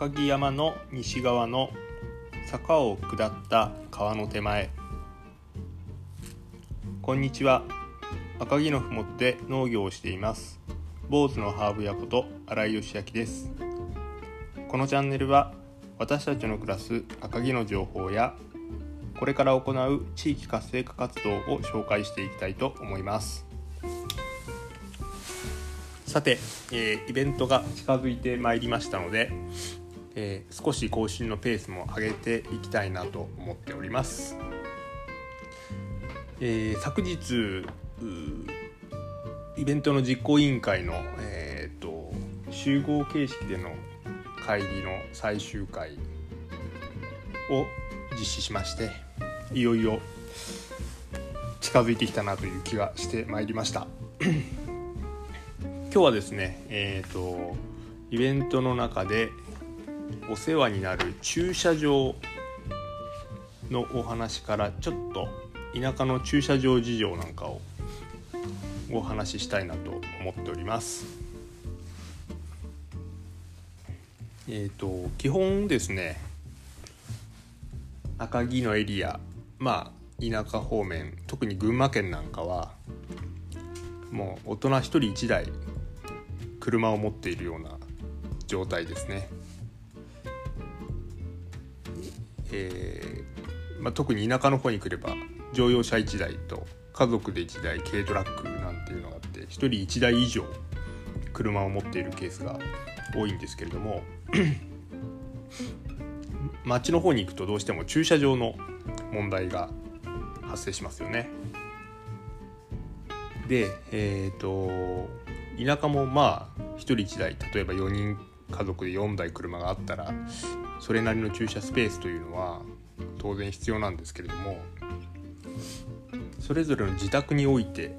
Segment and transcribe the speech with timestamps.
[0.00, 1.68] 赤城山の西側の
[2.46, 4.70] 坂を下った川の手前。
[7.02, 7.64] こんにちは。
[8.38, 10.58] 赤城のふもとで農業をしています。
[11.10, 13.50] 坊主のハーブ屋こと新井義明です。
[14.68, 15.52] このチャンネルは
[15.98, 18.34] 私たちの暮らす赤城の情報や
[19.18, 23.44] これから行う地域活性化活動を紹介していきたいと思います。
[26.06, 26.38] さて、
[26.72, 29.30] えー、イベントが近づいてまいりましたので、
[30.14, 34.36] えー、少し更新のペースも上げていきたいなと思っております、
[36.40, 37.64] えー、昨日
[39.56, 42.12] イベントの実行委員会の、えーと、
[42.50, 43.70] 集合形式での
[44.44, 45.92] 会議の最終回
[47.50, 47.66] を
[48.18, 48.90] 実施しまして
[49.52, 50.00] いよいよ
[51.60, 53.86] 近づいてきたなという気がしてまいりました。
[55.92, 57.56] 今日はですねえっ、ー、と
[58.10, 59.30] イベントの中で
[60.30, 62.14] お世話になる駐車場
[63.70, 65.28] のお話からちょっと
[65.74, 67.60] 田舎の駐車場事情なんかを
[68.92, 71.04] お話ししたいなと思っております
[74.48, 76.20] えっ、ー、と基本ですね
[78.18, 79.20] 赤城のエリア
[79.58, 82.72] まあ田舎方面特に群馬県なんかは
[84.10, 85.46] もう大人1人1台
[86.58, 87.70] 車を持っているような
[88.46, 89.28] 状態ですね。
[92.52, 93.30] えー
[93.80, 95.14] まあ、特に田舎の方に来れば
[95.52, 100.44] 乗用車1台と家族で1台軽トラックなんていうのがあって1人1台以上
[101.32, 102.58] 車を持っているケースが
[103.16, 104.02] 多いんですけれども
[106.64, 108.54] 町の方に行くとどうしても駐車場の
[109.12, 109.70] 問題が
[110.42, 111.30] 発生しますよね。
[113.48, 115.08] で、えっ、ー、と
[115.58, 118.18] 田舎もまあ1人1台例えば4人
[118.50, 120.12] 家族で4台車があったら
[120.80, 122.62] それなりの駐車スペースというのは
[123.18, 124.58] 当然必要なんですけれども
[126.40, 127.94] それぞれの自宅において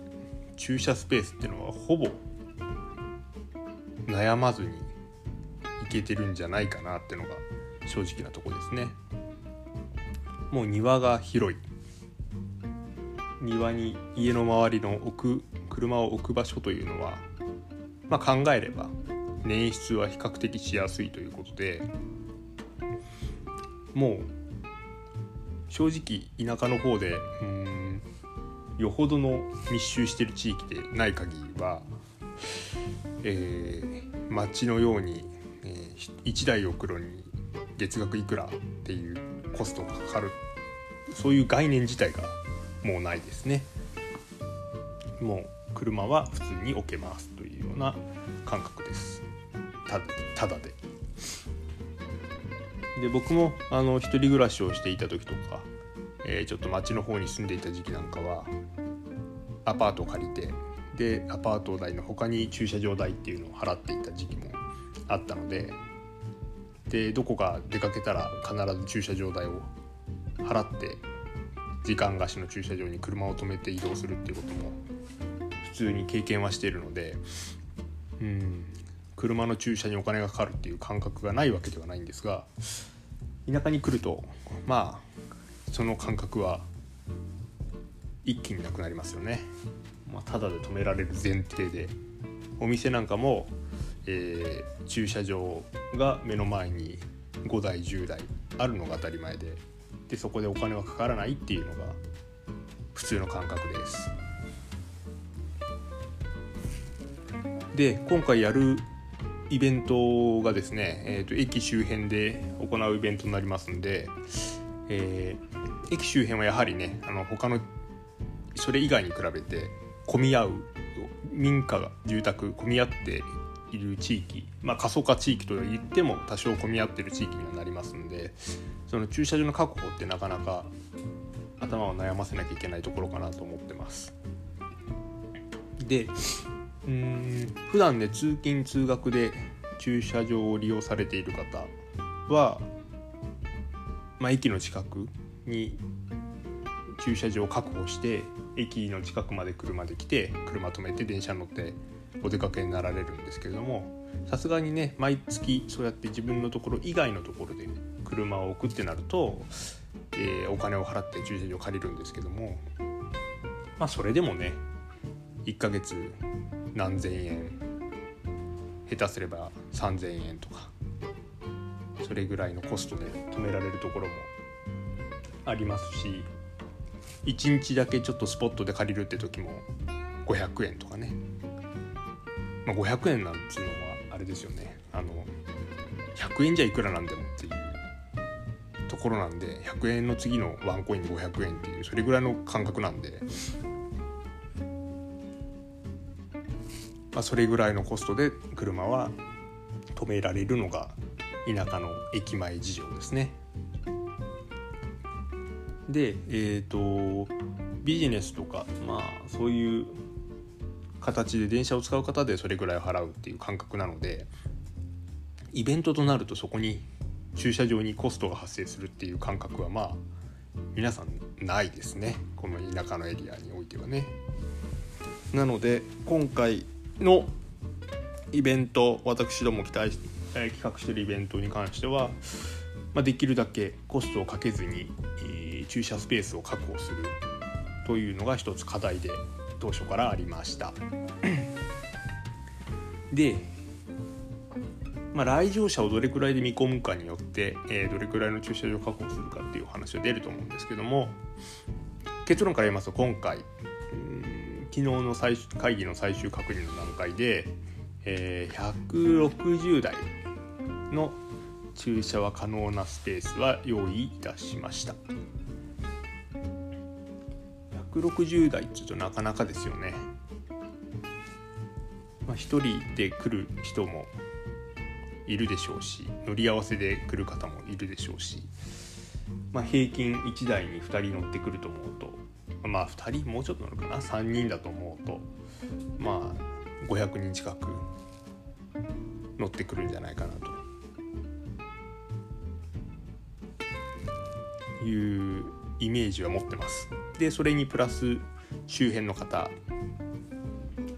[0.58, 2.08] 駐車スペースっていうのはほぼ
[4.08, 4.74] 悩まずにい
[5.90, 7.36] けてるんじゃないかなっていうのが
[7.88, 8.88] 正直なとこですね。
[10.52, 11.60] もう庭が広い。
[13.42, 17.14] 庭に家の周りの置く車を置く場所というのは、
[18.08, 18.88] まあ、考えれば
[19.44, 21.82] 捻出は比較的しやすいということで
[23.94, 24.20] もう
[25.70, 28.02] 正直田舎の方でうん
[28.78, 29.40] よほどの
[29.72, 31.82] 密集してる地域でない限りは、
[33.24, 35.24] えー、町のように、
[35.64, 37.24] えー、1台送るのに
[37.78, 38.50] 月額いくらっ
[38.84, 39.18] ていう
[39.56, 40.32] コストがかかる。
[41.14, 42.24] そういう概念自体が
[42.84, 43.64] もうないですね。
[45.20, 47.96] もう車は普通に置けますというような
[48.46, 49.22] 感覚です。
[50.36, 50.81] ただで。
[53.00, 55.62] で僕もあの一人暮らしをしていた時とか、
[56.26, 58.44] えー、ちょっと町の方に住んでいた時期なんかは
[59.64, 60.54] アパートを借りて
[60.98, 64.52] でアパート代の他に駐車場代っていうのを払っていた時期も
[65.08, 65.72] あったので
[66.90, 69.62] でどこか出かけたら必ず駐車場代を
[70.40, 70.98] 払って
[71.86, 74.72] 時間貸しの駐車場に車を止めて移動するっていうことも
[75.72, 77.16] 普通に経験はしているので
[78.20, 78.66] うん。
[79.22, 82.44] 車の駐車にお金がかかるっていう感覚がないわけではないんですが
[83.48, 84.24] 田舎に来ると
[84.66, 86.62] まあその感覚は
[88.26, 89.40] 一気になくなりますよね。
[90.12, 91.88] まあ、ただで止められる前提で
[92.60, 93.48] お店なんかも、
[94.08, 95.64] えー、駐車場
[95.96, 96.98] が目の前に
[97.46, 98.20] 5台10台
[98.58, 99.54] あるのが当たり前で
[100.10, 101.94] でそこでお金はかからないっていうのが
[102.96, 104.10] 普通の感覚です。
[107.76, 108.78] で今回やる
[109.52, 114.08] イベントがですね、えーと、駅周辺で行うイベントになりますんで、
[114.88, 117.60] えー、駅周辺はやはりねあの他の
[118.56, 119.70] それ以外に比べて
[120.08, 120.52] 混み合う
[121.32, 123.24] 民家が住宅混み合って
[123.74, 128.34] いる地域、まあ、過疎化地域といっても多少混み合ってる地域にはなりますんで
[128.88, 130.64] その駐車場の確保ってなかなか
[131.60, 134.14] 頭を悩ませなきゃいけないところかなと思ってます。
[135.88, 136.08] で
[136.92, 139.32] うん普段ね通勤通学で
[139.80, 141.66] 駐車場を利用されている方
[142.34, 142.60] は、
[144.20, 145.08] まあ、駅の近く
[145.46, 145.78] に
[147.04, 148.24] 駐車場を確保して
[148.58, 151.74] 駅の近くまで車で来て車止めて電車乗って
[152.22, 157.68] お出かけになられるんですけれどもさすがにね毎月そうやって自分のところ以外のところで
[158.04, 159.42] 車を置くってなると、
[160.14, 162.58] えー、お金を払って駐車場借りるんですけども
[163.80, 164.52] まあそれでもね
[165.46, 165.96] 1ヶ月
[166.74, 167.60] 何千円。
[168.90, 170.70] 下手すれば3,000円とか。
[172.12, 174.14] それぐらいのコストで止められるところも
[175.46, 176.24] ありますし
[177.26, 179.52] 1日だけちょっとスポットで借りるって時も
[180.26, 181.14] 500円とかね、
[182.66, 183.72] まあ、500円なんつうのは
[184.12, 184.78] あれですよね。
[184.92, 185.26] あの
[186.16, 187.52] 100円じゃいくらなんでもっていう
[188.90, 193.20] ところなんで100円の次のワンコイン500円っていうそれぐらいの感覚なんで、
[197.14, 199.12] まあ、それぐらいのコストで車は
[199.96, 200.90] 止められるのが
[201.46, 203.32] 田舎の駅前事情ですね。
[205.90, 207.28] でえっ、ー、と
[207.84, 209.86] ビジネスとかまあそういう
[211.02, 214.28] 形で電車を使う方でそれぐらい払うっていう感覚なので
[215.52, 216.80] イベントとなるとそこに
[217.36, 219.96] 駐車場にコストが発生するっていう感覚はまあ
[220.76, 224.06] 皆さんないですねこの田舎のエリアにおいてはね。
[225.34, 226.66] なので今回
[227.02, 227.26] の
[228.32, 229.98] イベント私ども期待、
[230.36, 232.10] え企画してるイベントに関しては、
[232.94, 236.98] まあ、できるだけコストをかけずに、えー、駐車スペースを確保する
[237.88, 239.10] というのが一つ課題で
[239.60, 240.74] 当初からありました。
[243.12, 243.36] で、
[245.14, 251.10] まあ、来場者をどれくらいで見込むかによって、えー、どれくらいの駐車場を確保するかっていう話は出ると思うんですけども
[252.26, 253.40] 結論から言いますと今回
[254.72, 257.46] 昨日の最終会議の最終確認の段階で、
[258.06, 259.94] えー、160台
[260.92, 261.12] の
[261.76, 264.96] 駐車は可能なスペースは用意いたしました。
[267.92, 269.94] 160台っていうとなかなかですよね、
[272.26, 274.06] まあ、1人で来る人も
[275.28, 278.44] いるでしょうし乗り合わせで来る方もいるでしょうし、
[279.52, 282.21] まあ、平均1台に2人乗ってくると思うと
[282.64, 285.20] まあ2人もうちょっと乗るかな？3人だと思うと
[285.98, 287.68] まあ500人近く
[289.38, 290.62] 乗ってくるんじゃないかなと。
[294.84, 295.44] いう
[295.80, 296.90] イメージは持ってます。
[297.20, 298.18] でそれにプラス
[298.66, 299.50] 周辺の方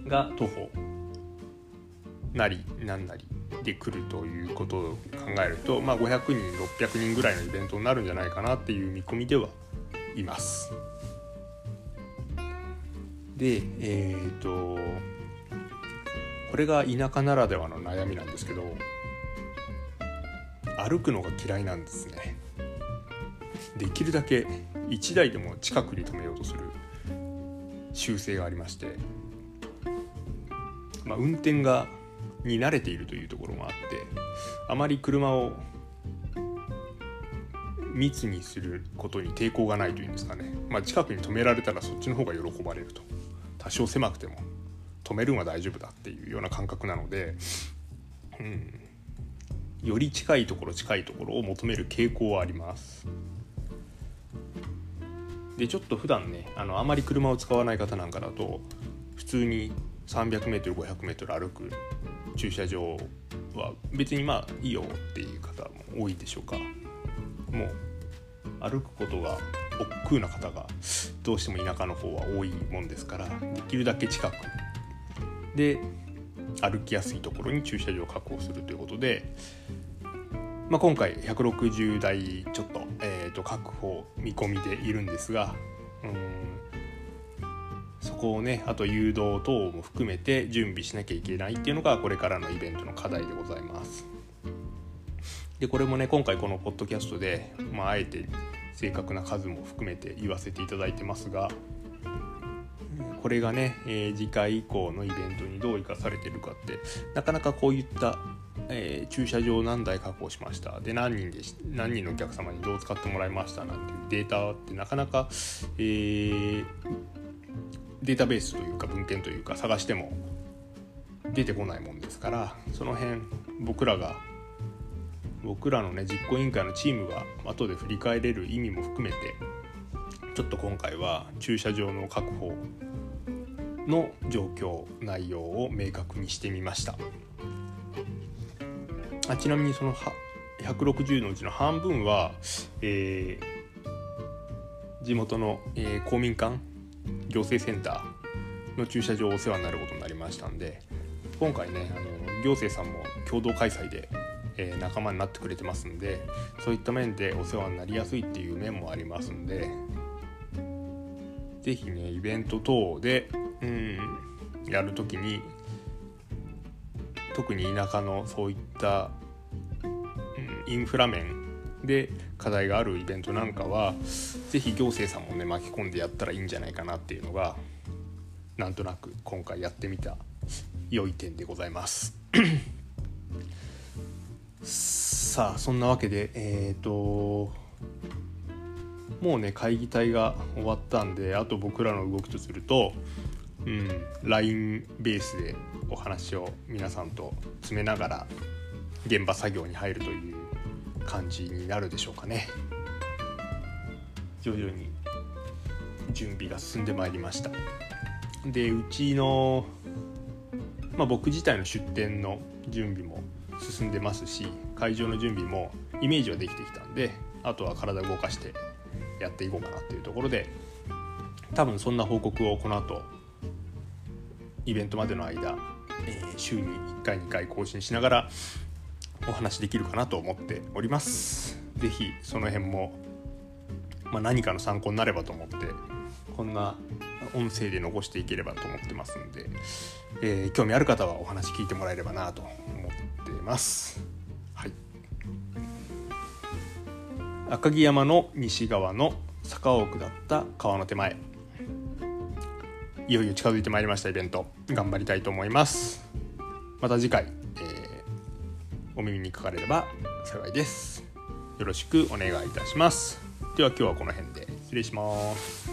[0.08, 0.70] が徒歩
[2.34, 3.28] なりなんなり
[3.64, 4.98] で来るということを考
[5.46, 6.34] えると、まあ、500人
[6.86, 9.50] 600人ぐらいのイベントになるんじゃないかなっていう見込みでは
[10.16, 10.72] います。
[13.44, 14.80] でえっ、ー、と
[16.50, 18.64] これが田舎ならではの悩みなんですけど
[20.78, 22.38] 歩くのが嫌いなんですね。
[23.78, 24.48] できるだけ
[24.88, 26.60] 1台でも近くに止めようとする
[27.92, 28.96] 習性がありまして、
[31.04, 31.88] まあ、運転が
[32.46, 33.76] に慣れているというところもあって
[34.70, 35.52] あまり車を
[37.94, 43.02] 密にすることに抵抗がないというんですかね、まあ、近くに止められたらそっちの方が喜ばれると
[43.64, 44.36] 多少狭くても
[45.04, 47.36] 止めるのは大丈夫だっていうような感覚なので、
[48.40, 48.80] うん、
[49.82, 53.08] より近いところ近いところを求める傾向はあります。
[55.58, 58.60] でちょっと普段ねあのあまり車を使わない方なんかだと
[59.16, 59.72] 普通に
[60.08, 61.72] 300m500m 歩く
[62.36, 62.98] 駐車場
[63.54, 65.64] は別にまあいいよっていう方
[65.96, 66.58] も多いでしょうか
[67.52, 69.38] もう歩くことが
[69.80, 70.68] 億劫な方が
[71.24, 74.36] どうしても田舎の方は多いもんですからできるだけ近く
[75.56, 75.80] で
[76.62, 79.36] 歩きやすいところに駐車場を確保するということで、
[80.70, 85.56] まあ、今回160台ちょっとえーと、確保見込みでいるんですが
[86.04, 86.44] うん
[88.00, 94.06] そこをねあと誘導等も含めて準備しなきゃいけないっていうのがこれからのイベントの課題でございます。
[95.60, 98.28] でこれもね今回このポッドキャストで、まあ、あえて
[98.76, 101.50] 正確な数も含めて言わせていただいてますが
[103.22, 106.80] これがね、えー、次回以降のイベントにどう生かされてるかって
[107.16, 108.18] なかなかこういった
[108.70, 110.80] えー、駐車場何台確保しました。
[110.80, 115.28] で何人で何人のお客様にどう使ってもらいましたなんていうデータってなかなか、
[115.78, 116.66] えー、
[118.04, 120.12] データベースというか文献というか探しても
[121.34, 123.22] 出てこないもんですからその辺
[123.62, 124.16] 僕らが
[125.44, 129.18] 僕らのね実行委員会のチームが後で振り返れる意味も含めて
[130.36, 132.54] ちょっと今回は駐車場の確保
[133.88, 136.96] の状況内容を明確にしてみました。
[139.30, 139.94] あちなみにその
[140.62, 142.34] 160のうちの半分は、
[142.82, 146.58] えー、地元の、えー、公民館
[147.30, 150.82] 行政センターの駐車場お世話になることになりましたんで
[151.40, 154.10] 今回ねあの行政さんも共同開催で、
[154.58, 156.22] え、仲間になってくれてますんで
[156.60, 159.70] そういった面でお世話になりやすいっていう面もありますんで
[161.62, 163.30] 是非ねイベント等で、
[163.62, 163.98] うん、
[164.68, 165.42] やる時に
[167.36, 169.10] 特に田舎のそういった、
[169.84, 169.88] う
[170.70, 171.44] ん、インフラ面
[171.84, 173.94] で課題があるイベントなんかは
[174.50, 177.56] 是非行政さんもね巻き込んでやったらいいんじゃないかなっていうのが
[178.58, 180.18] なんとなく今回やってみた
[180.90, 182.16] 良い点でございます。
[184.64, 187.52] さあそんなわけでえっ、ー、と
[189.22, 192.94] もうね会議体が終わったんであと僕らの動きとすると
[193.66, 195.56] うん、LINE ベースで
[195.90, 198.28] お話を皆さんと詰めながら
[199.08, 200.36] 現場作業に入るという
[201.06, 202.48] 感じになるでしょうかね。
[204.42, 204.90] 徐々に
[206.12, 207.52] 準備が進んでまいりました。
[208.46, 209.66] でうちの、
[210.98, 213.22] まあ、僕自体の出店の準備も
[213.60, 217.12] 進んでますし会場の準備もイメージはできてきたんで
[217.44, 218.54] あとは体動かして
[219.20, 220.50] やっていこうかなっていうところで
[221.54, 223.02] 多分そんな報告をこの後
[224.66, 225.58] イベントまでの間、
[226.08, 228.30] えー、週に1回2回更新しながら
[229.28, 231.62] お話できるかなと思っております。
[231.78, 232.94] 是非その辺も、
[234.06, 235.58] まあ、何かの参考になればと思って
[236.36, 236.76] こんな
[237.34, 239.50] 音声で残していければと思ってますんで、
[240.22, 242.56] えー、興味ある方はお話聞いてもらえればなと思っ
[242.92, 243.03] て
[243.44, 244.02] ます。
[244.54, 244.72] はい。
[247.50, 251.16] 赤城山の西側の坂を下った川の手前。
[253.08, 254.46] いよいよ近づいてまいりましたイベント。
[254.70, 256.04] 頑張りたいと思います。
[256.80, 258.02] また次回、えー、
[258.96, 259.86] お耳にかかれれば
[260.26, 261.04] 幸いです。
[261.60, 263.22] よろしくお願いいたします。
[263.58, 265.73] では今日はこの辺で失礼します。